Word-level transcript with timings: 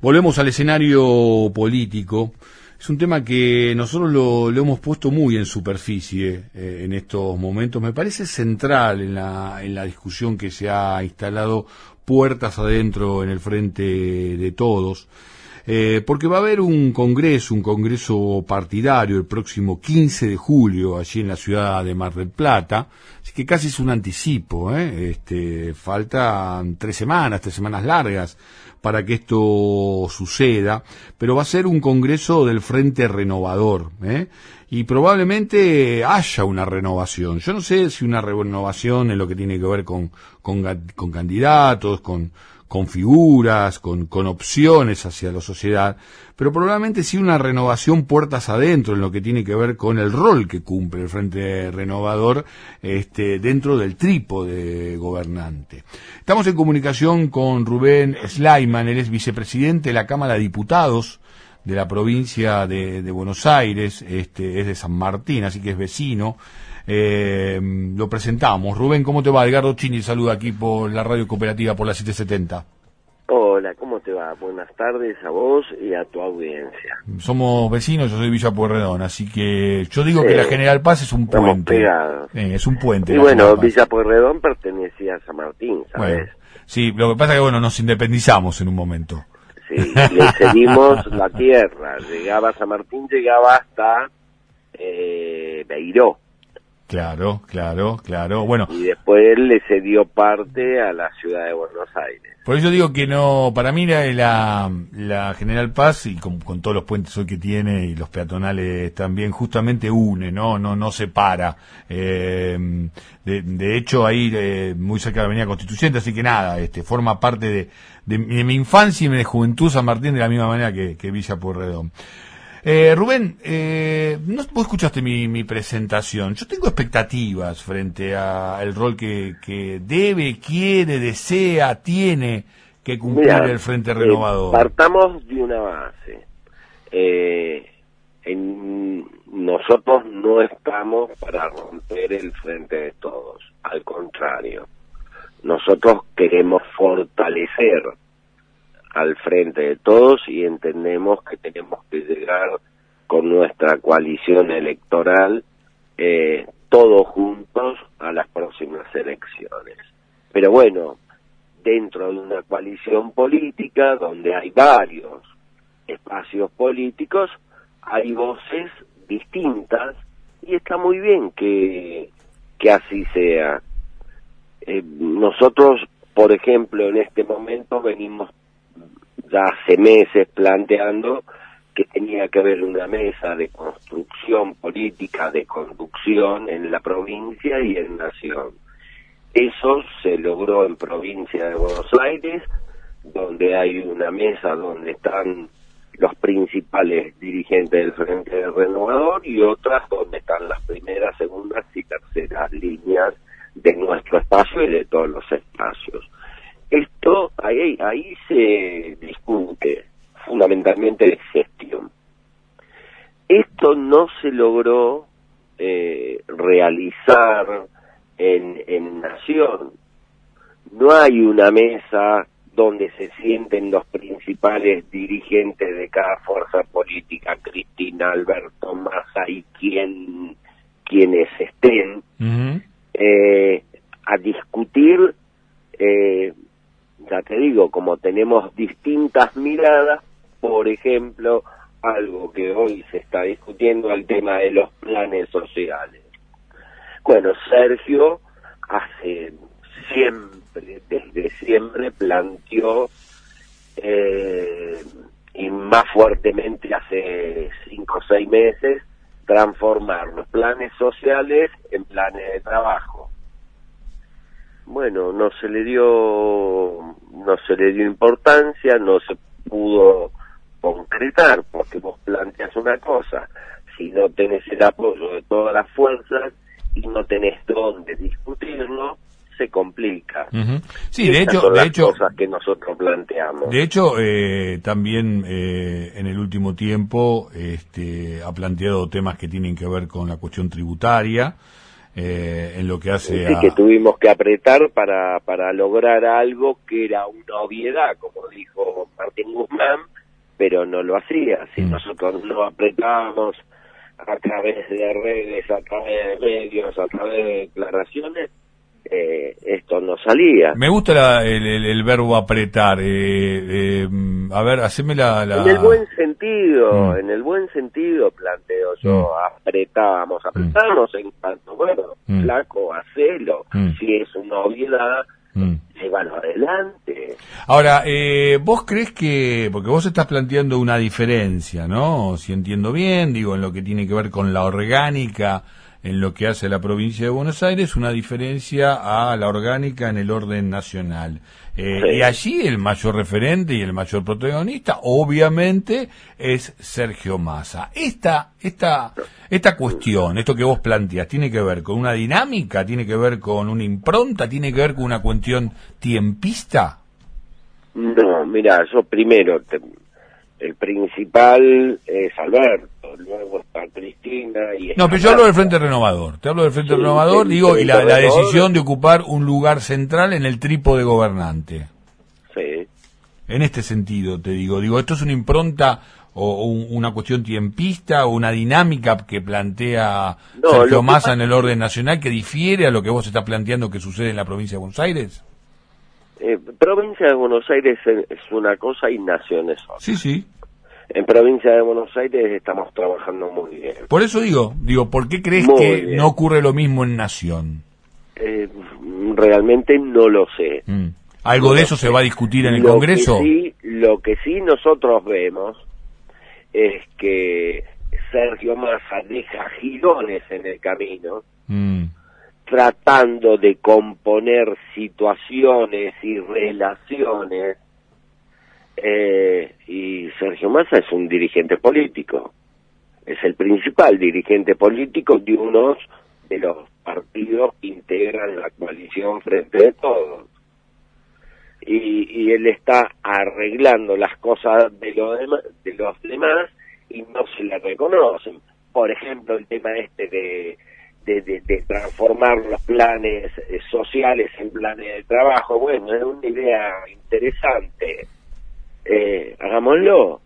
Volvemos 0.00 0.38
al 0.38 0.46
escenario 0.46 1.50
político. 1.52 2.32
Es 2.78 2.88
un 2.88 2.98
tema 2.98 3.24
que 3.24 3.74
nosotros 3.76 4.12
lo, 4.12 4.48
hemos 4.50 4.78
puesto 4.78 5.10
muy 5.10 5.36
en 5.36 5.44
superficie 5.44 6.44
eh, 6.54 6.82
en 6.84 6.92
estos 6.92 7.36
momentos. 7.36 7.82
Me 7.82 7.92
parece 7.92 8.24
central 8.24 9.00
en 9.00 9.16
la, 9.16 9.58
en 9.60 9.74
la 9.74 9.84
discusión 9.84 10.38
que 10.38 10.52
se 10.52 10.70
ha 10.70 11.02
instalado 11.02 11.66
puertas 12.04 12.60
adentro 12.60 13.24
en 13.24 13.30
el 13.30 13.40
frente 13.40 13.82
de 13.82 14.52
todos. 14.52 15.08
Eh, 15.70 16.02
porque 16.06 16.28
va 16.28 16.36
a 16.36 16.40
haber 16.40 16.60
un 16.60 16.92
congreso, 16.92 17.52
un 17.52 17.60
congreso 17.60 18.42
partidario 18.48 19.18
el 19.18 19.26
próximo 19.26 19.80
15 19.80 20.28
de 20.28 20.36
julio 20.36 20.96
allí 20.96 21.20
en 21.20 21.28
la 21.28 21.36
ciudad 21.36 21.84
de 21.84 21.94
Mar 21.94 22.14
del 22.14 22.30
Plata, 22.30 22.88
así 23.20 23.32
que 23.34 23.44
casi 23.44 23.66
es 23.66 23.78
un 23.78 23.90
anticipo, 23.90 24.74
¿eh? 24.74 25.10
este, 25.10 25.74
faltan 25.74 26.76
tres 26.76 26.96
semanas, 26.96 27.42
tres 27.42 27.54
semanas 27.54 27.84
largas 27.84 28.38
para 28.80 29.04
que 29.04 29.14
esto 29.14 30.06
suceda, 30.10 30.82
pero 31.16 31.36
va 31.36 31.42
a 31.42 31.46
ser 31.46 31.66
un 31.66 31.80
congreso 31.80 32.46
del 32.46 32.60
Frente 32.60 33.08
Renovador, 33.08 33.90
¿eh? 34.02 34.28
y 34.70 34.84
probablemente 34.84 36.04
haya 36.04 36.44
una 36.44 36.64
renovación. 36.64 37.38
Yo 37.40 37.52
no 37.52 37.60
sé 37.60 37.90
si 37.90 38.04
una 38.04 38.20
renovación 38.20 39.10
en 39.10 39.18
lo 39.18 39.26
que 39.26 39.36
tiene 39.36 39.58
que 39.58 39.66
ver 39.66 39.84
con, 39.84 40.10
con, 40.42 40.62
con 40.94 41.10
candidatos, 41.10 42.00
con, 42.00 42.32
con 42.68 42.86
figuras, 42.86 43.78
con, 43.78 44.06
con 44.06 44.26
opciones 44.26 45.04
hacia 45.06 45.32
la 45.32 45.40
sociedad, 45.40 45.96
pero 46.36 46.52
probablemente 46.52 47.02
sí 47.02 47.16
una 47.16 47.38
renovación 47.38 48.04
puertas 48.04 48.48
adentro 48.48 48.94
en 48.94 49.00
lo 49.00 49.10
que 49.10 49.20
tiene 49.20 49.42
que 49.42 49.54
ver 49.54 49.76
con 49.76 49.98
el 49.98 50.12
rol 50.12 50.46
que 50.46 50.62
cumple 50.62 51.02
el 51.02 51.08
Frente 51.08 51.70
Renovador 51.70 52.44
este, 52.82 53.38
dentro 53.38 53.76
del 53.78 53.96
trípode 53.96 54.96
gobernante. 54.96 55.82
Estamos 56.18 56.46
en 56.46 56.54
comunicación 56.54 57.28
con 57.28 57.66
Rubén 57.66 58.16
Slayman, 58.26 58.88
él 58.88 58.98
es 58.98 59.10
vicepresidente 59.10 59.88
de 59.88 59.94
la 59.94 60.06
Cámara 60.06 60.34
de 60.34 60.40
Diputados 60.40 61.20
de 61.64 61.74
la 61.74 61.88
provincia 61.88 62.66
de, 62.66 63.02
de 63.02 63.10
Buenos 63.10 63.44
Aires, 63.44 64.02
este, 64.08 64.60
es 64.60 64.66
de 64.66 64.74
San 64.74 64.92
Martín, 64.92 65.44
así 65.44 65.60
que 65.60 65.70
es 65.70 65.78
vecino. 65.78 66.36
Eh, 66.90 67.60
lo 67.62 68.08
presentamos. 68.08 68.78
Rubén, 68.78 69.04
¿cómo 69.04 69.22
te 69.22 69.28
va? 69.28 69.46
Edgardo 69.46 69.74
Chini 69.74 70.00
saluda 70.00 70.32
aquí 70.32 70.52
por 70.52 70.90
la 70.90 71.04
radio 71.04 71.28
cooperativa 71.28 71.76
por 71.76 71.86
la 71.86 71.92
770. 71.92 72.64
Hola, 73.30 73.74
¿cómo 73.74 74.00
te 74.00 74.10
va? 74.10 74.32
Buenas 74.40 74.74
tardes 74.74 75.18
a 75.22 75.28
vos 75.28 75.66
y 75.82 75.92
a 75.92 76.06
tu 76.06 76.22
audiencia. 76.22 76.96
Somos 77.18 77.70
vecinos, 77.70 78.10
yo 78.10 78.16
soy 78.16 78.30
Villa 78.30 78.52
Pueyrredón, 78.52 79.02
así 79.02 79.30
que 79.30 79.84
yo 79.90 80.02
digo 80.02 80.22
que 80.22 80.34
la 80.34 80.44
General 80.44 80.80
Paz 80.80 81.02
es 81.02 81.12
un 81.12 81.26
puente. 81.26 81.84
Eh, 82.32 82.54
es 82.54 82.66
un 82.66 82.78
puente. 82.78 83.12
Y 83.12 83.18
bueno, 83.18 83.54
Villa 83.58 83.84
Pueyrredón 83.84 84.40
pertenecía 84.40 85.16
a 85.16 85.20
San 85.26 85.36
Martín, 85.36 85.84
¿sabes? 85.92 86.30
sí, 86.64 86.90
lo 86.92 87.10
que 87.10 87.18
pasa 87.18 87.34
es 87.34 87.36
que 87.36 87.42
bueno, 87.42 87.60
nos 87.60 87.78
independizamos 87.80 88.62
en 88.62 88.68
un 88.68 88.74
momento. 88.74 89.22
Sí, 89.68 89.76
le 89.76 90.32
cedimos 90.38 91.06
la 91.08 91.28
tierra, 91.28 91.98
llegaba 91.98 92.48
a 92.48 92.52
San 92.54 92.70
Martín, 92.70 93.06
llegaba 93.10 93.56
hasta 93.56 94.10
eh, 94.72 95.66
Beiró. 95.68 96.16
Claro, 96.88 97.42
claro, 97.46 97.98
claro. 98.02 98.46
Bueno. 98.46 98.66
Y 98.70 98.84
después 98.84 99.38
le 99.38 99.60
cedió 99.68 100.06
parte 100.06 100.80
a 100.80 100.94
la 100.94 101.10
ciudad 101.20 101.44
de 101.44 101.52
Buenos 101.52 101.88
Aires. 101.94 102.32
Por 102.46 102.56
eso 102.56 102.70
digo 102.70 102.94
que 102.94 103.06
no, 103.06 103.52
para 103.54 103.72
mí 103.72 103.84
la, 103.84 104.72
la 104.92 105.34
General 105.34 105.70
Paz, 105.70 106.06
y 106.06 106.16
con, 106.16 106.40
todos 106.62 106.74
los 106.74 106.84
puentes 106.84 107.14
hoy 107.18 107.26
que 107.26 107.36
tiene 107.36 107.84
y 107.84 107.94
los 107.94 108.08
peatonales 108.08 108.94
también, 108.94 109.32
justamente 109.32 109.90
une, 109.90 110.32
no, 110.32 110.58
no, 110.58 110.74
no 110.74 110.90
separa. 110.90 111.54
Eh, 111.90 112.56
de, 113.22 113.76
hecho, 113.76 114.06
ahí 114.06 114.32
eh, 114.34 114.74
muy 114.74 114.98
cerca 114.98 115.20
de 115.20 115.24
la 115.24 115.26
Avenida 115.26 115.46
Constituyente, 115.46 115.98
así 115.98 116.14
que 116.14 116.22
nada, 116.22 116.58
este, 116.58 116.82
forma 116.82 117.20
parte 117.20 117.50
de, 117.50 117.68
de, 118.06 118.18
mi 118.18 118.54
infancia 118.54 119.04
y 119.04 119.10
mi 119.10 119.22
juventud 119.24 119.68
San 119.68 119.84
Martín 119.84 120.14
de 120.14 120.20
la 120.20 120.28
misma 120.30 120.46
manera 120.46 120.72
que, 120.72 120.96
que 120.96 121.10
Villa 121.10 121.36
Pueyrredón. 121.36 121.92
Eh, 122.62 122.94
Rubén, 122.96 123.36
eh, 123.44 124.18
no, 124.26 124.42
vos 124.52 124.64
escuchaste 124.64 125.00
mi, 125.02 125.44
presentación. 125.44 126.34
Yo 126.34 126.46
tengo 126.46 126.66
expectativas 126.66 127.62
frente 127.62 128.16
al 128.16 128.74
rol 128.74 128.96
que, 128.96 129.80
debe, 129.80 130.38
quiere, 130.38 130.98
desea, 130.98 131.76
tiene 131.76 132.44
que 132.82 132.98
cumplir 132.98 133.28
el 133.28 133.58
Frente 133.58 133.94
Renovador. 133.94 134.54
Eh, 134.54 134.58
partamos 134.58 135.26
de 135.26 135.42
una 135.42 135.60
base. 135.60 136.26
Eh, 136.90 137.70
en, 138.24 139.06
nosotros 139.32 140.04
no 140.06 140.40
estamos 140.40 141.10
para 141.18 141.48
romper 141.48 142.12
el 142.12 142.32
Frente 142.32 142.76
de 142.76 142.92
Todos. 142.92 143.42
Al 143.62 143.84
contrario, 143.84 144.66
nosotros 145.42 146.02
queremos 146.16 146.62
fortalecer 146.76 147.82
al 148.98 149.14
frente 149.16 149.60
de 149.60 149.76
todos 149.76 150.20
y 150.26 150.44
entendemos 150.44 151.22
que 151.22 151.36
tenemos 151.36 151.84
que 151.88 151.98
llegar 151.98 152.50
con 153.06 153.28
nuestra 153.28 153.78
coalición 153.78 154.50
electoral 154.50 155.44
eh, 155.96 156.44
todos 156.68 157.06
juntos 157.06 157.78
a 158.00 158.10
las 158.10 158.26
próximas 158.28 158.92
elecciones. 158.92 159.78
Pero 160.32 160.50
bueno, 160.50 160.96
dentro 161.62 162.12
de 162.12 162.18
una 162.18 162.42
coalición 162.42 163.12
política 163.12 163.94
donde 163.94 164.34
hay 164.34 164.50
varios 164.50 165.22
espacios 165.86 166.50
políticos, 166.50 167.30
hay 167.82 168.12
voces 168.12 168.72
distintas 169.08 169.94
y 170.42 170.56
está 170.56 170.76
muy 170.76 170.98
bien 170.98 171.30
que, 171.36 172.10
que 172.58 172.70
así 172.72 173.04
sea. 173.14 173.62
Eh, 174.62 174.82
nosotros, 174.82 175.82
por 176.14 176.32
ejemplo, 176.32 176.88
en 176.88 176.96
este 176.96 177.22
momento 177.22 177.80
venimos 177.80 178.30
ya 179.30 179.44
hace 179.44 179.76
meses 179.76 180.28
planteando 180.34 181.24
que 181.74 181.84
tenía 181.84 182.26
que 182.28 182.40
haber 182.40 182.62
una 182.62 182.86
mesa 182.86 183.36
de 183.36 183.48
construcción 183.50 184.54
política, 184.56 185.30
de 185.30 185.46
conducción 185.46 186.48
en 186.48 186.70
la 186.70 186.80
provincia 186.80 187.60
y 187.60 187.76
en 187.76 187.96
nación. 187.96 188.50
Eso 189.32 189.82
se 190.02 190.18
logró 190.18 190.66
en 190.66 190.76
provincia 190.76 191.48
de 191.48 191.54
Buenos 191.54 191.88
Aires, 192.02 192.42
donde 193.04 193.56
hay 193.56 193.78
una 193.78 194.10
mesa 194.10 194.54
donde 194.56 194.90
están 194.90 195.48
los 195.98 196.14
principales 196.16 197.18
dirigentes 197.20 197.70
del 197.70 197.92
Frente 197.92 198.50
Renovador 198.50 199.26
y 199.26 199.40
otras 199.42 199.88
donde 199.88 200.18
están 200.18 200.48
las 200.48 200.60
primeras, 200.62 201.16
segundas 201.16 201.64
y 201.74 201.82
terceras 201.82 202.50
líneas 202.52 203.14
de 203.54 203.74
nuestro 203.76 204.18
espacio 204.18 204.62
y 204.62 204.70
de 204.70 204.84
todos 204.86 205.10
los 205.10 205.32
espacios. 205.32 206.08
Esto, 206.70 207.32
ahí, 207.38 207.76
ahí 207.80 208.14
se 208.26 208.96
discute 209.00 209.84
fundamentalmente 210.26 211.06
de 211.06 211.18
gestión. 211.32 211.90
Esto 213.28 213.74
no 213.74 214.06
se 214.20 214.30
logró 214.30 215.06
eh, 215.58 216.22
realizar 216.28 217.66
en, 218.16 218.62
en 218.66 219.00
Nación. 219.00 219.72
No 220.72 220.90
hay 220.92 221.20
una 221.20 221.50
mesa 221.50 222.26
donde 222.58 222.90
se 222.98 223.08
sienten 223.22 223.70
los 223.70 223.86
principales 223.86 224.90
dirigentes 224.90 225.76
de 225.76 225.88
cada 225.88 226.16
fuerza 226.26 226.64
política, 226.64 227.36
Cristina, 227.40 228.10
Alberto, 228.10 228.74
Massa 228.74 229.28
y 229.28 229.44
quien, 229.58 230.36
quienes 230.84 231.28
estén, 231.38 232.02
eh, 232.94 233.62
a 234.04 234.16
discutir 234.16 235.14
eh, 235.78 236.32
ya 237.10 237.22
te 237.22 237.36
digo, 237.36 237.70
como 237.70 237.96
tenemos 237.96 238.54
distintas 238.56 239.36
miradas, 239.36 240.02
por 240.40 240.68
ejemplo, 240.68 241.44
algo 241.82 242.32
que 242.32 242.52
hoy 242.52 242.84
se 242.90 242.98
está 242.98 243.22
discutiendo, 243.22 243.90
el 243.92 244.06
tema 244.06 244.38
de 244.38 244.50
los 244.50 244.70
planes 244.74 245.28
sociales. 245.30 246.02
Bueno, 247.04 247.32
Sergio 247.48 248.20
hace 248.68 249.32
siempre, 249.92 250.82
desde 250.88 251.30
siempre, 251.38 251.90
planteó, 251.90 252.90
eh, 253.76 254.82
y 255.34 255.50
más 255.50 255.84
fuertemente 255.92 256.74
hace 256.74 257.50
cinco 257.68 257.98
o 257.98 258.02
seis 258.02 258.28
meses, 258.28 258.82
transformar 259.24 260.08
los 260.14 260.26
planes 260.28 260.72
sociales 260.78 261.50
en 261.70 261.84
planes 261.84 262.32
de 262.32 262.40
trabajo. 262.40 262.97
Bueno, 264.68 265.12
no 265.12 265.30
se 265.40 265.48
le 265.48 265.64
dio 265.64 266.94
no 267.10 267.36
se 267.46 267.56
le 267.56 267.72
dio 267.72 267.86
importancia, 267.86 268.78
no 268.78 269.00
se 269.00 269.16
pudo 269.48 270.12
concretar, 270.60 271.42
porque 271.50 271.78
vos 271.78 271.98
planteas 272.04 272.54
una 272.54 272.76
cosa, 272.76 273.28
si 273.76 273.90
no 273.90 274.10
tenés 274.10 274.46
el 274.48 274.62
apoyo 274.62 275.14
de 275.14 275.22
todas 275.22 275.54
las 275.54 275.68
fuerzas 275.70 276.34
y 276.74 276.86
no 276.86 277.02
tenés 277.04 277.38
dónde 277.46 277.96
discutirlo, 277.96 278.98
se 279.38 279.48
complica. 279.48 280.28
Sí, 280.90 281.08
de 281.08 281.22
hecho, 281.22 281.48
de 281.48 281.62
hecho, 281.62 281.92
cosas 281.92 282.14
que 282.14 282.26
nosotros 282.26 282.76
planteamos. 282.76 283.48
De 283.48 283.62
hecho, 283.62 283.98
eh, 283.98 284.58
también 284.62 285.24
eh, 285.26 285.92
en 285.94 286.06
el 286.06 286.18
último 286.18 286.54
tiempo 286.54 287.30
este, 287.34 288.22
ha 288.22 288.32
planteado 288.32 288.88
temas 288.90 289.16
que 289.16 289.28
tienen 289.28 289.56
que 289.56 289.66
ver 289.66 289.88
con 289.88 290.08
la 290.08 290.18
cuestión 290.18 290.50
tributaria 290.50 291.36
eh, 292.00 292.54
en 292.58 292.68
lo 292.68 292.78
que 292.78 292.90
hace 292.92 293.26
Sí, 293.26 293.34
a... 293.34 293.40
que 293.40 293.50
tuvimos 293.50 293.98
que 293.98 294.08
apretar 294.08 294.70
para, 294.70 295.18
para 295.20 295.52
lograr 295.52 296.04
algo 296.04 296.58
que 296.66 296.84
era 296.84 297.06
una 297.06 297.40
obviedad, 297.40 297.96
como 297.98 298.28
dijo 298.28 298.88
Martín 298.96 299.32
Guzmán, 299.34 299.80
pero 300.36 300.64
no 300.64 300.82
lo 300.82 300.96
hacía. 300.96 301.46
Si 301.54 301.62
Mm. 301.62 301.70
nosotros 301.70 302.22
no 302.24 302.44
apretábamos 302.44 303.36
a 303.98 304.16
través 304.18 304.68
de 304.70 304.92
redes, 304.92 305.50
a 305.50 305.60
través 305.62 306.20
de 306.20 306.26
medios, 306.26 306.78
a 306.78 306.86
través 306.86 307.16
de 307.24 307.32
declaraciones, 307.52 308.30
eh, 308.90 309.36
esto 309.46 309.80
no 309.80 309.96
salía. 309.98 310.52
Me 310.54 310.68
gusta 310.68 310.94
la- 310.94 311.24
el, 311.24 311.46
el- 311.46 311.64
el 311.66 311.82
verbo 311.84 312.16
apretar. 312.16 312.80
eh, 312.80 312.84
eh, 313.84 313.88
mm, 313.88 314.32
a 314.32 314.42
ver, 314.42 314.60
haceme 314.60 314.94
la... 314.94 315.24
la- 315.26 315.42
En 315.42 315.48
el 315.48 315.58
buen 315.58 315.86
sentido, 315.96 316.72
Mm. 316.94 316.96
en 316.98 317.10
el 317.10 317.22
buen 317.22 317.48
sentido 317.52 318.10
planteo 318.10 318.70
yo, 318.82 319.10
apretábamos, 319.18 320.24
apretábamos 320.24 320.94
en 320.94 321.10
cuanto, 321.20 321.56
bueno, 321.56 321.82
Mm. 322.06 322.22
flaco, 322.22 322.72
hacelo, 322.74 323.44
Mm. 323.52 323.70
si 323.78 323.96
es 323.96 324.14
una 324.14 324.38
obviedad, 324.40 325.02
Mm. 325.34 325.54
llévalo 325.80 326.16
adelante. 326.16 327.16
Ahora, 327.46 327.82
eh, 327.86 328.38
vos 328.42 328.64
crees 328.66 328.92
que, 328.92 329.48
porque 329.52 329.68
vos 329.70 329.86
estás 329.86 330.06
planteando 330.06 330.58
una 330.58 330.76
diferencia, 330.78 331.68
¿no? 331.68 332.16
Si 332.16 332.32
entiendo 332.32 332.72
bien, 332.72 333.12
digo, 333.12 333.34
en 333.36 333.40
lo 333.42 333.52
que 333.52 333.62
tiene 333.62 333.86
que 333.86 333.94
ver 333.94 334.10
con 334.10 334.32
la 334.32 334.44
orgánica, 334.44 335.42
en 335.82 336.00
lo 336.00 336.12
que 336.12 336.26
hace 336.26 336.48
la 336.48 336.60
provincia 336.60 337.04
de 337.06 337.10
Buenos 337.10 337.42
Aires, 337.42 337.76
una 337.76 337.90
diferencia 337.92 338.74
a 339.10 339.16
la 339.16 339.28
orgánica 339.28 339.88
en 339.88 339.96
el 339.98 340.10
orden 340.10 340.50
nacional. 340.50 341.20
Eh, 341.56 341.80
Sí. 341.82 341.88
Y 341.96 342.02
allí 342.02 342.46
el 342.46 342.58
mayor 342.58 342.94
referente 342.96 343.54
y 343.54 343.62
el 343.62 343.72
mayor 343.72 344.04
protagonista, 344.04 344.78
obviamente, 344.82 345.88
es 346.18 346.54
Sergio 346.60 347.18
Massa. 347.18 347.70
Esta, 347.74 348.30
esta, 348.40 348.92
esta 349.28 349.56
cuestión, 349.56 350.18
esto 350.18 350.34
que 350.36 350.44
vos 350.44 350.60
planteas, 350.60 351.08
tiene 351.08 351.30
que 351.30 351.40
ver 351.42 351.62
con 351.64 351.78
una 351.78 351.92
dinámica, 351.92 352.64
tiene 352.64 352.86
que 352.86 352.96
ver 352.96 353.18
con 353.18 353.48
una 353.48 353.64
impronta, 353.64 354.28
tiene 354.28 354.52
que 354.52 354.60
ver 354.60 354.74
con 354.74 354.84
una 354.84 355.00
cuestión 355.02 355.50
tiempista. 355.80 356.78
No, 357.74 358.24
mira, 358.26 358.64
yo 358.72 358.82
primero, 358.82 359.40
te- 359.42 359.60
el 360.40 360.54
principal 360.54 361.80
es 361.86 362.12
Alberto, 362.18 362.68
Cristina 363.72 364.54
y 364.58 364.72
No, 364.76 364.86
pero 364.88 364.98
yo 365.02 365.10
hablo 365.10 365.24
del 365.24 365.34
Frente 365.34 365.58
Renovador. 365.58 366.18
Te 366.18 366.28
hablo 366.28 366.42
del 366.44 366.52
Frente 366.52 366.74
Sí, 366.74 366.78
Renovador, 366.80 367.26
el 367.26 367.32
digo, 367.32 367.58
y 367.58 367.64
la, 367.64 367.84
decisión 367.84 368.52
de 368.52 368.60
ocupar 368.60 369.02
un 369.06 369.24
lugar 369.24 369.60
central 369.60 370.12
en 370.12 370.24
el 370.26 370.38
trípode 370.38 370.84
gobernante. 370.84 371.66
Sí. 372.34 372.66
En 373.28 373.42
este 373.42 373.62
sentido, 373.62 374.20
te 374.20 374.30
digo, 374.30 374.60
digo, 374.60 374.78
esto 374.78 374.94
es 374.94 375.02
una 375.02 375.12
impronta 375.12 375.80
o, 376.14 376.42
o 376.42 376.44
un- 376.46 376.66
una 376.70 376.92
cuestión 376.92 377.22
tiempista 377.22 378.06
o 378.06 378.10
una 378.10 378.30
dinámica 378.30 378.96
que 379.06 379.20
plantea 379.20 380.16
No, 380.42 380.50
Sergio 380.50 380.82
Massa 380.82 381.12
en 381.12 381.20
el 381.20 381.32
orden 381.32 381.58
nacional 381.58 382.00
que 382.00 382.10
difiere 382.10 382.66
a 382.66 382.70
lo 382.70 382.82
que 382.82 382.90
vos 382.90 383.06
estás 383.06 383.24
planteando 383.24 383.70
que 383.70 383.80
sucede 383.80 384.10
en 384.10 384.16
la 384.16 384.24
provincia 384.24 384.56
de 384.56 384.60
Buenos 384.60 384.78
Aires. 384.78 385.22
Eh, 386.20 386.36
provincia 386.58 387.06
de 387.06 387.14
Buenos 387.14 387.48
Aires 387.48 387.78
es 387.86 388.10
es 388.10 388.18
una 388.32 388.56
cosa 388.56 388.90
y 388.90 388.98
nación 388.98 389.50
es 389.50 389.62
otra. 389.64 389.76
Sí, 389.78 389.96
sí. 389.96 390.26
En 390.90 391.04
provincia 391.04 391.50
de 391.52 391.60
Buenos 391.60 391.94
Aires 391.96 392.32
estamos 392.32 392.72
trabajando 392.72 393.30
muy 393.30 393.56
bien. 393.56 393.74
Por 393.88 394.02
eso 394.02 394.20
digo, 394.20 394.54
digo, 394.62 394.90
¿por 394.90 395.08
qué 395.08 395.20
crees 395.22 395.46
Muy 395.46 395.58
que 395.60 395.76
bien. 395.82 395.96
no 395.96 396.06
ocurre 396.06 396.40
lo 396.40 396.52
mismo 396.54 396.84
en 396.84 396.96
Nación? 396.96 397.62
Eh, 398.16 398.48
realmente 399.14 399.78
no 399.78 400.08
lo 400.08 400.26
sé. 400.36 400.62
Mm. 400.66 400.88
¿Algo 401.24 401.52
de 401.54 401.62
eso 401.62 401.76
se 401.76 401.90
va 401.90 402.00
a 402.00 402.02
discutir 402.02 402.46
en 402.46 402.54
el 402.54 402.62
Lo 402.62 402.70
Congreso? 402.70 403.18
Que 403.18 403.24
sí, 403.24 403.54
lo 403.62 403.98
que 403.98 404.16
sí 404.24 404.40
nosotros 404.40 405.04
vemos 405.04 405.58
es 406.54 406.82
que 406.96 407.64
Sergio 408.10 408.56
Massa 408.56 409.02
deja 409.08 409.46
girones 409.60 410.22
en 410.30 410.46
el 410.46 410.58
camino, 410.58 411.22
Mm. 411.48 411.84
tratando 412.46 413.36
de 413.36 413.56
componer 413.56 414.56
situaciones 414.74 415.94
y 416.02 416.18
relaciones. 416.18 417.58
Eh, 418.82 419.54
y 419.66 420.08
Sergio 420.18 420.50
Massa 420.50 420.78
es 420.78 420.90
un 420.92 421.08
dirigente 421.08 421.56
político, 421.58 422.32
es 423.06 423.18
el 423.24 423.34
principal 423.34 423.98
dirigente 423.98 424.54
político 424.54 425.18
de 425.18 425.34
unos 425.34 425.78
de 426.28 426.38
los 426.38 426.68
partidos 426.84 427.54
que 427.60 427.68
integran 427.68 428.36
la 428.40 428.50
coalición 428.50 429.20
frente 429.22 429.58
de 429.58 429.72
todos. 429.72 430.28
Y, 431.60 432.22
y 432.22 432.32
él 432.32 432.46
está 432.46 432.88
arreglando 433.02 433.96
las 433.96 434.16
cosas 434.18 434.78
de, 434.80 434.94
lo 434.94 435.12
de 435.14 435.74
los 435.74 436.02
demás 436.02 436.50
y 436.88 437.02
no 437.02 437.26
se 437.36 437.44
le 437.44 437.58
reconocen. 437.58 438.38
Por 438.72 438.90
ejemplo, 438.90 439.36
el 439.36 439.46
tema 439.46 439.70
este 439.78 440.06
de- 440.08 440.58
de 441.06 441.64
transformar 441.66 442.36
los 442.50 442.60
planes 442.66 443.32
eh, 443.48 443.58
sociales 443.70 444.30
en 444.38 444.50
planes 444.50 444.86
de 444.96 445.04
trabajo, 445.04 445.58
bueno, 445.58 445.94
es 445.94 446.02
una 446.04 446.26
idea 446.28 446.70
interesante. 446.92 448.06
Eh, 448.90 449.36
hagámoslo. 449.38 450.20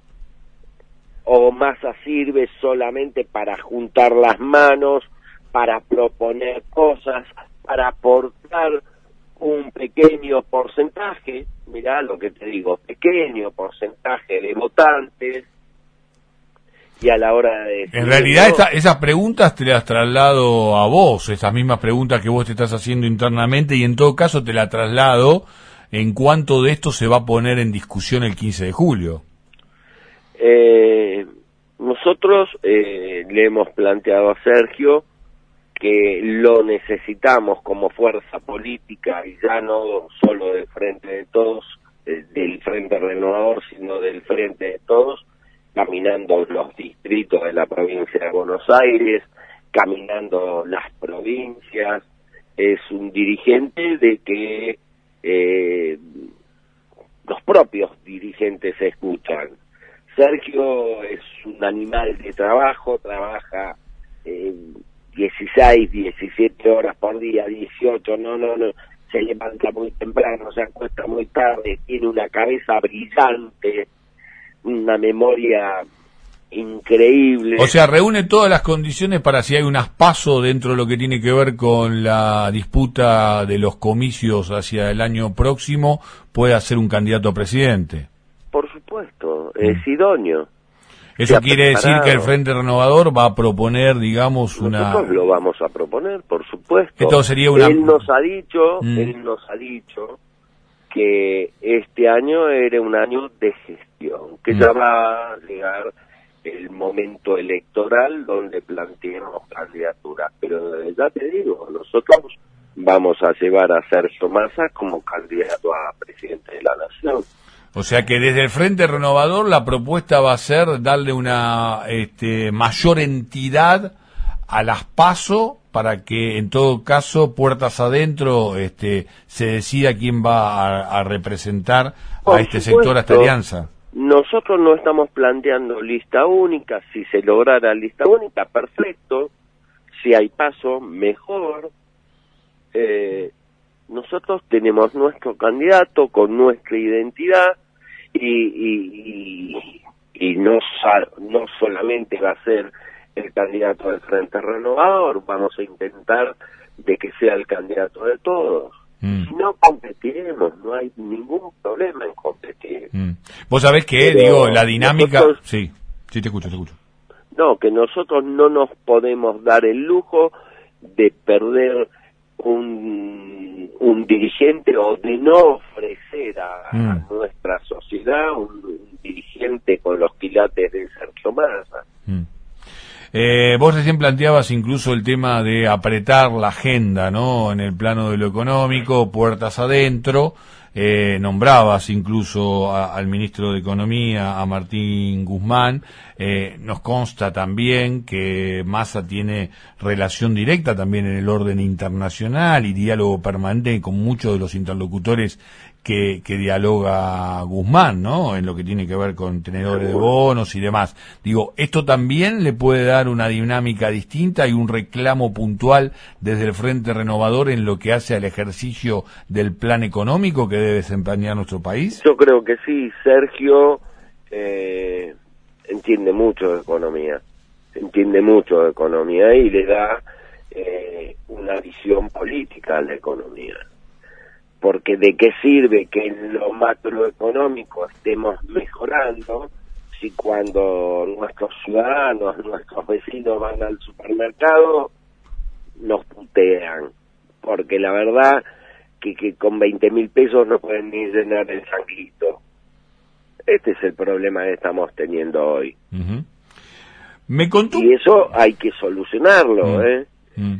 O 1.25 1.51
Massa 1.53 1.95
sirve 2.05 2.49
solamente 2.61 3.25
para 3.25 3.61
juntar 3.61 4.13
las 4.13 4.39
manos, 4.41 5.05
para 5.53 5.81
proponer 5.81 6.63
cosas, 6.71 7.27
para 7.65 7.89
aportar 7.89 8.71
un 9.39 9.71
pequeño 9.73 10.43
porcentaje, 10.43 11.47
mirá 11.67 12.03
lo 12.03 12.19
que 12.19 12.31
te 12.31 12.47
digo, 12.47 12.77
pequeño 12.79 13.51
porcentaje 13.53 14.41
de 14.41 14.55
votantes, 14.55 15.45
y 17.01 17.09
a 17.11 17.17
la 17.17 17.35
hora 17.35 17.65
de... 17.65 17.89
En 17.93 18.07
realidad 18.07 18.49
esta- 18.49 18.67
esas 18.73 18.97
preguntas 18.97 19.55
te 19.57 19.65
las 19.65 19.85
traslado 19.85 20.77
a 20.77 20.87
vos, 20.87 21.29
esas 21.29 21.53
mismas 21.53 21.79
preguntas 21.81 22.21
que 22.21 22.29
vos 22.29 22.47
te 22.47 22.53
estás 22.53 22.73
haciendo 22.73 23.07
internamente 23.07 23.75
y 23.77 23.83
en 23.85 23.97
todo 23.97 24.15
caso 24.15 24.43
te 24.45 24.53
la 24.53 24.69
traslado 24.69 25.45
en 25.93 26.15
cuanto 26.15 26.63
de 26.63 26.73
esto 26.73 26.91
se 26.91 27.07
va 27.07 27.19
a 27.19 27.27
poner 27.27 27.59
en 27.59 27.71
discusión 27.71 28.25
el 28.25 28.35
15 28.35 28.65
de 28.65 28.73
julio. 28.73 29.23
Eh, 30.39 31.27
nosotros 31.79 32.49
eh, 32.63 33.25
le 33.31 33.45
hemos 33.45 33.69
planteado 33.71 34.31
a 34.31 34.43
Sergio 34.43 35.05
que 35.75 36.21
lo 36.23 36.63
necesitamos 36.63 37.61
como 37.63 37.91
fuerza 37.91 38.39
política 38.39 39.27
y 39.27 39.37
ya 39.43 39.61
no 39.61 40.07
solo 40.25 40.55
del 40.55 40.67
Frente 40.69 41.09
de 41.09 41.27
Todos, 41.27 41.65
eh, 42.07 42.25
del 42.33 42.63
Frente 42.63 42.99
Renovador, 42.99 43.63
sino 43.69 44.01
del 44.01 44.23
Frente 44.23 44.65
de 44.65 44.81
Todos, 44.87 45.27
caminando 45.75 46.47
los 46.49 46.75
distritos 46.77 47.43
de 47.43 47.53
la 47.53 47.67
provincia 47.67 48.19
de 48.19 48.31
Buenos 48.31 48.63
Aires, 48.71 49.23
caminando 49.71 50.65
las 50.65 50.91
provincias. 51.01 52.03
Es 52.57 52.81
un 52.91 53.11
dirigente 53.11 53.99
de 53.99 54.19
que 54.25 54.79
eh, 55.23 55.99
los 57.27 57.43
propios 57.43 57.91
dirigentes 58.05 58.75
escuchan. 58.81 59.51
Sergio 60.17 61.03
es 61.05 61.21
un 61.45 61.63
animal 61.65 62.19
de 62.19 62.33
trabajo, 62.33 62.99
trabaja 62.99 63.77
eh, 64.25 64.55
16, 65.17 65.91
17 65.91 66.71
horas 66.71 66.97
por 66.97 67.19
día, 67.19 67.47
18, 67.47 68.17
no, 68.19 68.37
no, 68.37 68.57
no, 68.57 68.73
se 69.11 69.23
levanta 69.23 69.71
muy 69.71 69.91
temprano, 69.93 70.51
se 70.53 70.63
acuesta 70.63 71.07
muy 71.07 71.27
tarde, 71.27 71.79
tiene 71.87 72.09
una 72.09 72.29
cabeza 72.29 72.81
brillante, 72.81 73.87
una 74.65 74.97
memoria 74.99 75.83
increíble. 76.53 77.57
O 77.61 77.67
sea, 77.67 77.87
reúne 77.87 78.25
todas 78.25 78.49
las 78.51 78.63
condiciones 78.63 79.21
para 79.21 79.43
si 79.43 79.57
hay 79.57 79.63
un 79.63 79.77
aspaso 79.77 80.41
dentro 80.41 80.73
de 80.73 80.77
lo 80.77 80.87
que 80.87 80.97
tiene 80.97 81.21
que 81.21 81.33
ver 81.33 81.57
con 81.57 82.03
la 82.05 82.51
disputa 82.51 83.45
de 83.47 83.59
los 83.59 83.77
comicios 83.77 84.51
hacia 84.51 84.91
el 84.91 85.01
año 85.01 85.35
próximo, 85.35 86.01
pueda 86.33 86.61
ser 86.61 86.79
un 86.79 86.89
candidato 86.89 87.29
a 87.31 87.35
presidente. 87.35 88.09
Por 88.51 88.71
supuesto, 88.73 89.53
es 89.55 89.79
idóneo. 89.87 90.49
Eso 91.19 91.41
quiere 91.41 91.69
decir 91.69 91.93
que 92.03 92.11
el 92.11 92.21
Frente 92.21 92.53
Renovador 92.55 93.17
va 93.17 93.27
a 93.27 93.35
proponer, 93.35 93.99
digamos, 93.99 94.59
una... 94.61 94.93
Nosotros 94.93 95.15
lo 95.15 95.27
vamos 95.27 95.57
a 95.61 95.69
proponer, 95.69 96.23
por 96.23 96.45
supuesto. 96.47 97.05
Esto 97.05 97.23
sería 97.23 97.51
una- 97.51 97.67
Él 97.67 97.85
nos 97.85 98.09
ha 98.09 98.19
dicho, 98.21 98.79
Mm. 98.81 98.99
él 98.99 99.23
nos 99.25 99.39
ha 99.51 99.55
dicho 99.57 100.19
que 100.93 101.53
este 101.61 102.09
año 102.09 102.49
era 102.49 102.81
un 102.81 102.95
año 102.95 103.31
de 103.41 103.53
gestión, 103.67 104.39
que 104.45 104.55
Mm. 104.55 104.59
ya 104.59 104.73
va 104.73 105.33
a 105.33 105.37
llegar 105.49 105.93
el 106.45 106.71
momento 106.71 107.37
electoral 107.37 108.27
donde 108.27 108.61
planteemos 108.63 109.47
candidaturas. 109.49 110.33
Pero 110.41 110.83
ya 110.91 111.11
te 111.11 111.29
digo, 111.31 111.69
nosotros 111.71 112.39
vamos 112.77 113.17
a 113.23 113.33
llevar 113.41 113.71
a 113.73 113.89
Sergio 113.89 114.29
Massa 114.29 114.69
como 114.73 115.01
candidato 115.03 115.73
a 115.75 115.95
presidente 115.99 116.55
de 116.55 116.63
la 116.63 116.77
Nación. 116.77 117.25
O 117.75 117.83
sea 117.83 118.05
que 118.05 118.21
desde 118.21 118.43
el 118.43 118.51
Frente 118.51 118.87
Renovador 118.87 119.49
la 119.49 119.65
propuesta 119.65 120.21
va 120.21 120.35
a 120.35 120.39
ser 120.39 120.83
darle 120.83 121.13
una 121.13 121.85
este, 121.89 122.53
mayor 122.53 122.99
entidad 122.99 123.95
a 124.47 124.63
las 124.63 124.85
PASO 124.85 125.59
para 125.71 126.05
que 126.05 126.37
en 126.37 126.51
todo 126.51 126.85
caso, 126.85 127.35
puertas 127.35 127.81
adentro, 127.81 128.57
este, 128.57 129.07
se 129.27 129.47
decida 129.47 129.97
quién 129.97 130.23
va 130.23 130.67
a, 130.67 131.01
a 131.01 131.03
representar 131.03 131.95
Por 132.23 132.39
a 132.39 132.43
este 132.43 132.61
sector, 132.61 132.95
a 132.97 133.01
esta 133.01 133.15
alianza. 133.15 133.71
Nosotros 133.93 134.59
no 134.59 134.75
estamos 134.75 135.11
planteando 135.11 135.81
lista 135.83 136.25
única, 136.25 136.81
si 136.93 137.05
se 137.07 137.23
lograra 137.23 137.75
lista 137.75 138.05
única, 138.07 138.47
perfecto. 138.47 139.31
si 140.03 140.15
hay 140.15 140.29
paso, 140.31 140.81
mejor. 140.81 141.71
Eh, 142.73 143.31
nosotros 143.89 144.43
tenemos 144.49 144.95
nuestro 144.95 145.37
candidato 145.37 146.09
con 146.09 146.37
nuestra 146.37 146.79
identidad 146.79 147.57
y, 148.15 149.55
y, 150.15 150.37
no, 150.37 150.59
no 151.19 151.47
solamente 151.59 152.19
va 152.21 152.31
a 152.31 152.45
ser 152.45 152.73
el 153.15 153.33
candidato 153.33 153.91
del 153.91 154.01
Frente 154.01 154.41
Renovador, 154.41 155.25
vamos 155.27 155.59
a 155.59 155.63
intentar 155.63 156.35
de 156.79 156.97
que 156.97 157.13
sea 157.21 157.35
el 157.35 157.47
candidato 157.47 158.05
de 158.05 158.19
todos. 158.19 158.73
Mm. 159.03 159.25
Si 159.25 159.35
no 159.35 159.55
competiremos, 159.59 160.57
no 160.65 160.75
hay 160.75 160.91
ningún 160.97 161.51
problema 161.61 162.05
en 162.07 162.15
competir. 162.15 162.89
Mm. 162.93 163.11
Vos 163.51 163.63
sabés 163.63 163.85
que, 163.85 164.13
digo, 164.13 164.49
la 164.49 164.65
dinámica... 164.65 165.23
sí, 165.43 165.71
sí 166.09 166.23
te 166.23 166.29
escucho, 166.29 166.49
te 166.49 166.55
escucho. 166.55 166.75
No, 167.37 167.57
que 167.59 167.71
nosotros 167.71 168.25
no 168.25 168.49
nos 168.49 168.71
podemos 168.85 169.43
dar 169.43 169.65
el 169.65 169.79
lujo 169.79 170.33
de 170.81 171.13
perder 171.25 171.89
un, 172.39 173.71
un 173.81 174.07
dirigente 174.07 174.77
o 174.77 174.97
de 174.97 175.17
no 175.17 175.57
ofrecer 175.57 176.39
a, 176.39 176.69
mm. 176.73 177.07
nuestra 177.11 177.59
sociedad 177.65 178.33
un, 178.37 178.79
dirigente 179.03 179.79
con 179.79 179.99
los 179.99 180.15
quilates 180.17 180.71
de 180.71 180.89
Sergio 180.91 181.33
Massa. 181.33 181.85
Eh, 183.15 183.57
vos 183.61 183.75
recién 183.75 183.99
planteabas 183.99 184.51
incluso 184.51 184.95
el 184.95 185.03
tema 185.03 185.43
de 185.43 185.69
apretar 185.69 186.33
la 186.33 186.49
agenda, 186.49 187.11
¿no? 187.11 187.53
En 187.53 187.61
el 187.61 187.75
plano 187.75 188.11
de 188.11 188.17
lo 188.17 188.27
económico, 188.27 189.13
puertas 189.13 189.59
adentro. 189.59 190.35
Eh, 190.75 191.19
nombrabas 191.21 191.91
incluso 191.91 192.75
al 192.75 193.07
ministro 193.07 193.53
de 193.53 193.59
Economía, 193.59 194.41
a 194.41 194.47
Martín 194.47 195.27
Guzmán. 195.27 195.85
Eh, 196.17 196.57
nos 196.61 196.81
consta 196.81 197.31
también 197.31 198.05
que 198.05 198.63
Massa 198.65 199.07
tiene 199.07 199.51
relación 199.79 200.35
directa 200.35 200.75
también 200.75 201.05
en 201.05 201.19
el 201.19 201.29
orden 201.29 201.61
internacional 201.61 202.65
y 202.65 202.73
diálogo 202.73 203.21
permanente 203.21 203.79
con 203.83 203.99
muchos 203.99 204.33
de 204.33 204.39
los 204.39 204.55
interlocutores 204.55 205.39
que, 205.83 206.23
que, 206.25 206.37
dialoga 206.37 207.43
Guzmán, 207.43 208.03
¿no? 208.03 208.37
En 208.37 208.47
lo 208.47 208.55
que 208.55 208.65
tiene 208.65 208.87
que 208.87 208.97
ver 208.97 209.15
con 209.15 209.43
tenedores 209.43 209.89
de 209.89 209.95
bonos 209.95 210.55
y 210.55 210.61
demás. 210.61 210.95
Digo, 211.25 211.55
¿esto 211.57 211.85
también 211.85 212.45
le 212.45 212.53
puede 212.53 212.85
dar 212.85 213.09
una 213.09 213.29
dinámica 213.29 213.91
distinta 213.91 214.47
y 214.47 214.53
un 214.53 214.69
reclamo 214.69 215.35
puntual 215.35 215.93
desde 216.21 216.45
el 216.45 216.55
Frente 216.55 216.95
Renovador 216.95 217.51
en 217.51 217.65
lo 217.65 217.79
que 217.79 217.93
hace 217.93 218.15
al 218.15 218.25
ejercicio 218.25 219.05
del 219.29 219.55
plan 219.55 219.83
económico 219.83 220.49
que 220.49 220.57
debe 220.57 220.75
desempeñar 220.75 221.35
nuestro 221.35 221.61
país? 221.61 222.03
Yo 222.05 222.17
creo 222.17 222.45
que 222.45 222.57
sí, 222.65 222.91
Sergio 223.03 223.81
eh, 224.31 225.15
entiende 225.65 226.13
mucho 226.13 226.55
de 226.55 226.61
economía, 226.61 227.21
entiende 227.75 228.21
mucho 228.21 228.63
de 228.63 228.71
economía 228.71 229.35
y 229.35 229.51
le 229.51 229.67
da 229.67 230.03
eh, 230.51 231.17
una 231.29 231.61
visión 231.61 232.09
política 232.09 232.79
a 232.79 232.83
la 232.83 232.95
economía 232.95 233.57
porque 234.63 234.97
de 234.97 235.17
qué 235.17 235.31
sirve 235.43 235.87
que 235.87 236.07
en 236.07 236.35
lo 236.35 236.53
macroeconómico 236.53 237.89
estemos 237.89 238.43
mejorando 238.45 239.51
si 240.01 240.13
cuando 240.13 241.05
nuestros 241.19 241.51
ciudadanos, 241.65 242.39
nuestros 242.45 242.87
vecinos 242.87 243.41
van 243.41 243.61
al 243.61 243.79
supermercado, 243.81 244.93
nos 245.81 246.05
putean, 246.07 246.91
porque 247.41 247.79
la 247.81 247.91
verdad 247.91 248.45
que, 249.01 249.15
que 249.15 249.35
con 249.35 249.59
20 249.59 249.91
mil 249.91 250.09
pesos 250.11 250.47
no 250.47 250.61
pueden 250.61 250.91
ni 250.91 251.07
llenar 251.07 251.51
el 251.51 251.65
sanguito. 251.69 252.41
Este 253.45 253.73
es 253.73 253.83
el 253.83 253.95
problema 253.95 254.45
que 254.45 254.55
estamos 254.55 254.95
teniendo 254.95 255.45
hoy. 255.45 255.77
Me 257.27 257.49
contó... 257.49 257.79
Y 257.79 257.95
eso 257.95 258.29
hay 258.33 258.55
que 258.55 258.71
solucionarlo, 258.79 259.79
mm. 259.79 259.83
¿eh? 259.83 260.07
Mm 260.37 260.57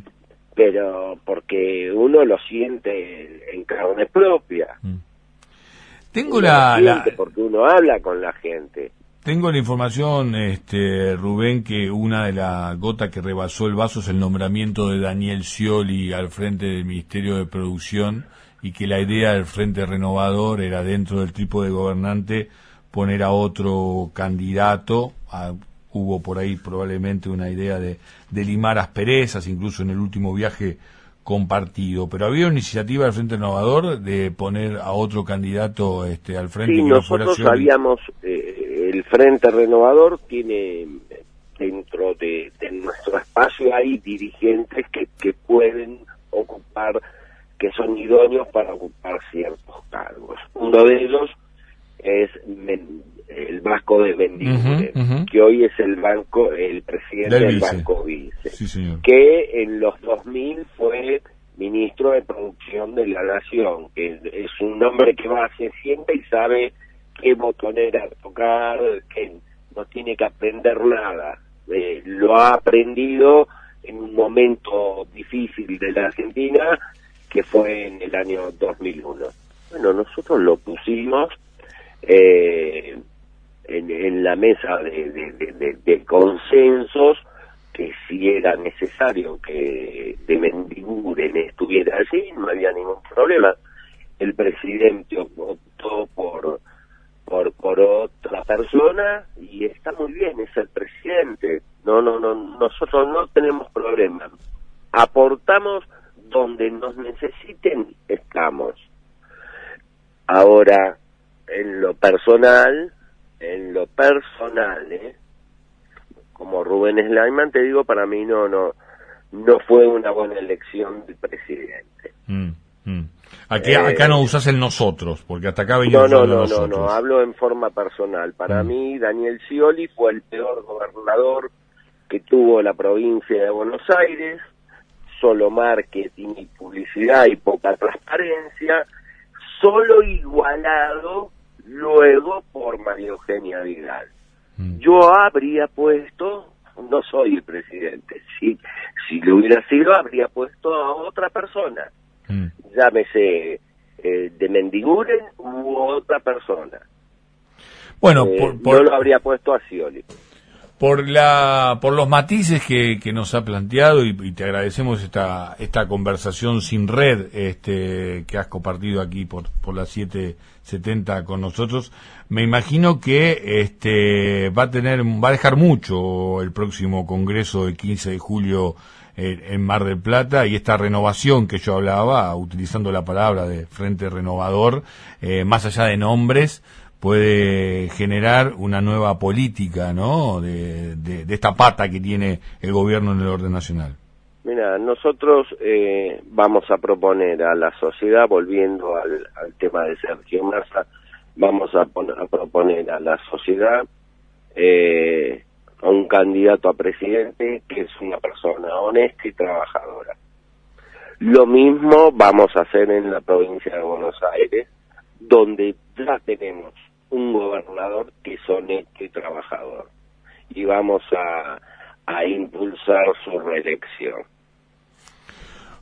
pero 0.55 1.19
porque 1.25 1.91
uno 1.93 2.25
lo 2.25 2.39
siente 2.49 3.55
en 3.55 3.65
carne 3.65 4.07
propia. 4.07 4.69
Mm. 4.83 4.97
Tengo 6.13 6.41
la, 6.41 7.05
porque 7.17 7.41
uno 7.41 7.65
habla 7.65 8.01
con 8.01 8.21
la 8.21 8.33
gente. 8.35 8.93
Tengo 9.23 9.51
la 9.51 9.59
información, 9.59 10.35
este, 10.35 11.15
Rubén, 11.17 11.63
que 11.63 11.91
una 11.91 12.27
de 12.27 12.33
las 12.33 12.79
gotas 12.79 13.09
que 13.09 13.23
rebasó 13.23 13.67
el 13.67 13.75
vaso 13.75 14.01
es 14.01 14.09
el 14.09 14.19
nombramiento 14.19 14.91
de 14.91 14.99
Daniel 14.99 15.45
Scioli 15.45 16.13
al 16.13 16.29
frente 16.29 16.67
del 16.67 16.85
Ministerio 16.85 17.37
de 17.37 17.47
Producción 17.47 18.27
y 18.63 18.73
que 18.73 18.87
la 18.87 19.01
idea 19.01 19.33
del 19.33 19.47
Frente 19.47 19.87
Renovador 19.87 20.61
era 20.61 20.83
dentro 20.83 21.21
del 21.21 21.33
tipo 21.33 21.63
de 21.63 21.71
gobernante 21.71 22.49
poner 22.91 23.23
a 23.23 23.31
otro 23.31 24.11
candidato, 24.13 25.13
a 25.31 25.55
hubo 25.93 26.23
por 26.23 26.39
ahí 26.39 26.57
probablemente 26.57 27.29
una 27.29 27.51
idea 27.51 27.79
de, 27.79 27.99
de, 28.31 28.45
limar 28.45 28.79
asperezas, 28.79 29.47
incluso 29.47 29.83
en 29.83 29.91
el 29.91 29.99
último 29.99 30.35
viaje 30.35 30.79
compartido, 31.23 32.09
pero 32.09 32.27
había 32.27 32.47
una 32.47 32.55
iniciativa 32.55 33.05
del 33.05 33.13
Frente 33.13 33.37
Renovador 33.37 34.01
de 34.01 34.31
poner 34.31 34.77
a 34.77 34.93
otro 34.93 35.25
candidato 35.25 36.05
este, 36.05 36.37
al 36.37 36.49
frente. 36.49 36.75
Sí, 36.75 36.83
nosotros 36.83 37.37
sabíamos, 37.37 38.01
eh, 38.23 38.91
el 38.93 39.05
Frente 39.05 39.51
Renovador 39.51 40.19
tiene 40.27 40.87
dentro 41.59 42.15
de, 42.15 42.51
nuestro 42.73 43.19
espacio 43.19 43.75
hay 43.75 43.99
dirigentes 43.99 44.85
que, 44.91 45.07
que 45.21 45.33
pueden 45.33 46.01
ocupar, 46.31 47.01
que 47.59 47.71
son 47.73 47.97
idóneos 47.97 48.49
para 48.49 48.75
ocupar 48.75 49.21
ciertos 49.31 49.77
cargos. 49.91 50.39
Uno 50.55 50.83
de 50.85 51.05
ellos 51.05 51.31
es 51.99 52.31
el 53.29 53.61
Vasco 53.61 54.03
de 54.03 54.15
Bendiguren, 54.15 54.92
que 55.33 55.41
hoy 55.41 55.65
es 55.65 55.73
el 55.79 55.97
banco, 55.97 56.53
el 56.53 56.83
presidente 56.83 57.41
del, 57.41 57.59
Banco 57.59 58.05
Vice, 58.05 59.01
que 59.03 59.63
en 59.63 59.81
los 59.81 59.99
2000 60.03 60.67
fue 60.77 61.23
ministro 61.57 62.11
de 62.11 62.21
Producción 62.21 62.95
de 62.95 63.07
la 63.07 63.23
Nación, 63.23 63.89
que 63.95 64.21
es 64.31 64.51
un 64.61 64.83
hombre 64.85 65.17
que 65.17 65.29
va, 65.29 65.49
se 65.57 65.71
siente 65.83 66.15
y 66.15 66.23
sabe 66.25 66.75
qué 67.19 67.33
botonera 67.33 68.11
tocar, 68.23 68.79
que 69.15 69.33
no 69.75 69.87
tiene 69.87 70.17
que 70.17 70.27
aprender 70.27 70.85
nada, 70.85 71.39
eh, 71.73 72.03
lo 72.05 72.37
ha 72.37 72.53
aprendido 72.53 73.49
en 73.85 73.97
un 73.97 74.15
momento 74.15 75.07
difícil 75.15 75.79
de 75.79 75.93
la 75.93 76.07
Argentina, 76.09 76.79
que 77.31 77.43
fue 77.43 77.87
en 77.87 78.03
el 78.03 78.15
año 78.15 78.51
2001. 78.53 79.27
Bueno, 79.71 79.93
nosotros 79.95 80.41
lo 80.41 80.59
pusimos 80.59 81.31
eh, 82.03 82.99
en, 83.79 84.23
la 84.23 84.37
mesa 84.37 84.77
de, 84.79 86.05
consensos 86.07 87.19
que 87.73 87.91
si 88.07 88.29
era 88.29 88.55
necesario 88.57 89.41
que 89.41 90.17
de 90.27 90.39
Mendiguren 90.39 91.37
estuviera 91.39 91.97
allí, 91.97 92.33
no 92.37 92.49
había 92.49 92.73
ningún 92.73 93.03
problema. 93.15 93.55
El 94.19 94.35
presidente 94.35 95.19
optó 95.19 96.07
por, 96.15 96.61
por, 97.25 97.53
por 97.55 97.81
otra 97.81 98.45
persona 98.45 99.25
y 99.41 99.65
está 99.65 99.93
muy 99.93 100.13
bien, 100.13 100.39
es 100.41 100.55
el 100.57 100.69
presidente. 100.69 101.63
No, 101.85 102.03
no, 102.03 102.21
no, 102.21 102.35
nosotros 102.59 103.09
no 103.09 103.27
tenemos 103.29 103.71
problema. 103.73 104.31
Aportamos 104.93 105.85
donde 106.29 106.71
nos 106.71 106.97
necesiten, 106.97 107.95
estamos. 108.07 108.75
Ahora, 110.27 110.99
en 111.49 111.81
lo 111.81 111.95
personal, 111.95 112.93
en 113.43 113.75
lo 113.75 113.87
personal, 113.87 114.91
¿eh? 114.93 115.17
como 116.33 116.65
Rubén 116.65 116.97
Sleiman, 116.97 117.51
te 117.51 117.63
digo, 117.63 117.85
para 117.85 118.07
mí 118.07 118.25
no, 118.25 118.49
no, 118.49 118.73
no 119.33 119.59
fue 119.67 119.87
una 119.87 120.11
buena 120.11 120.39
elección 120.39 121.05
del 121.07 121.17
presidente. 121.17 122.15
Mm, 122.27 122.51
mm. 122.85 123.09
Aquí, 123.49 123.75
acá 123.75 124.09
no 124.09 124.21
usas 124.21 124.47
el 124.47 124.59
nosotros, 124.59 125.23
porque 125.27 125.49
hasta 125.49 125.63
acá 125.63 125.79
venía 125.79 125.99
no, 126.01 126.09
no, 126.09 126.27
no, 126.27 126.47
no, 126.47 126.67
no, 126.67 126.89
hablo 126.89 127.23
en 127.23 127.35
forma 127.35 127.71
personal. 127.71 128.33
Para 128.33 128.63
mm. 128.63 128.67
mí, 128.67 128.99
Daniel 128.99 129.41
Scioli 129.47 129.89
fue 129.89 130.13
el 130.13 130.23
peor 130.23 130.63
gobernador 130.65 131.51
que 132.09 132.21
tuvo 132.21 132.63
la 132.63 132.75
provincia 132.75 133.43
de 133.43 133.51
Buenos 133.51 133.83
Aires, 133.91 134.41
solo 135.21 135.51
marketing 135.51 136.35
y 136.37 136.47
publicidad 136.47 137.27
y 137.27 137.37
poca 137.37 137.77
transparencia, 137.77 138.87
solo 139.61 140.03
igualado 140.03 141.31
luego 141.67 142.43
por 142.53 142.79
María 142.79 143.09
Eugenia 143.09 143.61
Vidal. 143.61 144.07
Mm. 144.57 144.79
Yo 144.79 145.15
habría 145.15 145.67
puesto, 145.67 146.53
no 146.91 147.03
soy 147.03 147.35
el 147.37 147.43
presidente, 147.43 148.23
si, 148.39 148.59
si 149.09 149.21
lo 149.21 149.37
hubiera 149.37 149.67
sido, 149.69 149.95
habría 149.95 150.29
puesto 150.29 150.75
a 150.75 150.95
otra 150.95 151.31
persona, 151.31 151.91
mm. 152.29 152.47
llámese 152.77 153.61
eh, 153.99 154.33
de 154.37 154.49
Mendiguren 154.49 155.21
u 155.39 155.77
otra 155.77 156.21
persona. 156.21 156.79
Bueno, 158.01 158.27
eh, 158.27 158.37
por, 158.63 158.79
yo 158.79 158.83
lo 158.83 158.95
habría 158.95 159.21
puesto 159.21 159.55
a 159.55 159.61
Scioli 159.61 160.05
por 160.83 161.09
la 161.09 161.79
por 161.81 161.93
los 161.93 162.09
matices 162.09 162.61
que, 162.67 163.13
nos 163.15 163.35
ha 163.35 163.45
planteado 163.45 164.05
y, 164.05 164.33
te 164.33 164.43
agradecemos 164.43 165.01
esta 165.01 165.55
esta 165.61 165.87
conversación 165.87 166.61
sin 166.61 166.89
red 166.89 167.33
este 167.33 168.25
que 168.27 168.37
has 168.37 168.49
compartido 168.49 169.01
aquí 169.01 169.25
por 169.25 169.49
por 169.61 169.77
las 169.77 169.91
770 169.91 171.25
con 171.25 171.41
nosotros. 171.41 171.93
Me 172.29 172.43
imagino 172.43 172.99
que 172.99 173.61
este 173.61 174.51
va 174.51 174.65
a 174.65 174.71
tener 174.73 175.05
va 175.05 175.29
a 175.29 175.33
dejar 175.33 175.55
mucho 175.55 176.43
el 176.43 176.51
próximo 176.51 177.07
congreso 177.07 177.67
del 177.67 177.77
15 177.77 178.11
de 178.11 178.19
julio 178.19 178.75
en 179.15 179.63
Mar 179.63 179.85
del 179.85 179.99
Plata 179.99 180.47
y 180.47 180.57
esta 180.57 180.77
renovación 180.77 181.47
que 181.47 181.59
yo 181.59 181.75
hablaba, 181.75 182.35
utilizando 182.35 182.91
la 182.93 183.05
palabra 183.05 183.47
de 183.47 183.67
Frente 183.67 184.09
Renovador, 184.09 184.85
eh, 185.21 185.45
más 185.45 185.67
allá 185.67 185.85
de 185.85 185.99
nombres, 185.99 186.63
puede 187.03 187.89
generar 187.89 188.53
una 188.57 188.81
nueva 188.81 189.19
política, 189.19 189.93
¿no? 189.93 190.41
De, 190.41 190.95
esta 191.29 191.53
pata 191.53 191.89
que 191.89 191.99
tiene 191.99 192.39
el 192.61 192.73
gobierno 192.73 193.11
en 193.11 193.21
el 193.23 193.27
orden 193.27 193.51
nacional. 193.51 193.97
Mira, 194.45 194.79
nosotros 194.79 195.49
eh, 195.61 196.21
vamos 196.27 196.63
a 196.71 196.79
proponer 196.79 197.43
a 197.43 197.57
la 197.57 197.73
sociedad, 197.81 198.29
volviendo 198.29 198.95
al, 198.95 199.27
tema 199.59 199.83
de 199.83 199.97
Sergio 199.97 200.45
Massa, 200.45 200.87
vamos 201.35 201.75
a, 201.75 201.81
a 201.83 202.27
proponer 202.27 202.89
a 202.89 203.01
la 203.01 203.19
sociedad 203.29 203.83
eh, 204.55 205.43
a 205.83 205.89
un 205.89 206.07
candidato 206.07 206.69
a 206.69 206.75
presidente 206.75 207.63
que 207.69 207.81
es 207.81 208.01
una 208.01 208.19
persona 208.19 208.77
honesta 208.77 209.27
y 209.27 209.33
trabajadora. 209.33 210.15
Lo 211.19 211.47
mismo 211.47 212.13
vamos 212.13 212.55
a 212.55 212.61
hacer 212.61 212.93
en 212.93 213.11
la 213.11 213.21
provincia 213.21 213.75
de 213.75 213.83
Buenos 213.83 214.15
Aires, 214.35 214.69
donde 215.19 215.75
ya 215.97 216.21
tenemos 216.25 216.73
un 217.13 217.33
gobernador 217.33 218.13
que 218.25 218.35
es 218.35 218.41
honesto 218.49 219.05
y 219.05 219.09
trabajador. 219.11 219.89
Y 220.51 220.65
vamos 220.65 221.03
a, 221.17 221.59
a 222.07 222.25
impulsar 222.25 223.05
su 223.25 223.39
reelección. 223.39 224.23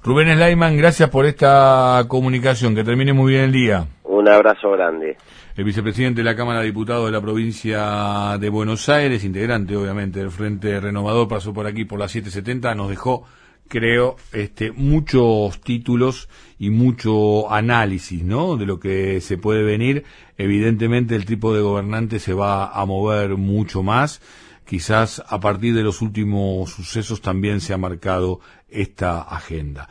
Rubén 0.02 0.34
Slayman, 0.34 0.76
gracias 0.76 1.08
por 1.08 1.26
esta 1.26 2.04
comunicación. 2.08 2.74
Que 2.74 2.84
termine 2.84 3.12
muy 3.12 3.32
bien 3.32 3.44
el 3.44 3.52
día. 3.52 3.86
Un 4.02 4.28
abrazo 4.28 4.72
grande. 4.72 5.16
El 5.56 5.64
vicepresidente 5.64 6.20
de 6.20 6.24
la 6.24 6.34
Cámara 6.34 6.60
de 6.60 6.66
Diputados 6.66 7.06
de 7.06 7.12
la 7.12 7.20
provincia 7.20 8.36
de 8.38 8.48
Buenos 8.48 8.88
Aires, 8.88 9.24
integrante 9.24 9.76
obviamente 9.76 10.18
del 10.18 10.30
Frente 10.30 10.80
Renovador, 10.80 11.28
pasó 11.28 11.52
por 11.52 11.66
aquí 11.66 11.84
por 11.84 11.98
las 11.98 12.10
770, 12.12 12.74
nos 12.74 12.88
dejó, 12.88 13.24
creo, 13.70 14.16
este, 14.32 14.72
muchos 14.72 15.60
títulos 15.60 16.28
y 16.58 16.70
mucho 16.70 17.50
análisis, 17.50 18.22
¿no? 18.22 18.56
De 18.56 18.66
lo 18.66 18.80
que 18.80 19.20
se 19.20 19.38
puede 19.38 19.62
venir. 19.62 20.04
Evidentemente 20.36 21.14
el 21.14 21.24
tipo 21.24 21.54
de 21.54 21.62
gobernante 21.62 22.18
se 22.18 22.34
va 22.34 22.66
a 22.66 22.84
mover 22.84 23.36
mucho 23.36 23.82
más. 23.82 24.20
Quizás 24.66 25.22
a 25.26 25.40
partir 25.40 25.74
de 25.74 25.82
los 25.82 26.02
últimos 26.02 26.70
sucesos 26.70 27.22
también 27.22 27.60
se 27.60 27.72
ha 27.72 27.78
marcado 27.78 28.40
esta 28.68 29.22
agenda. 29.22 29.88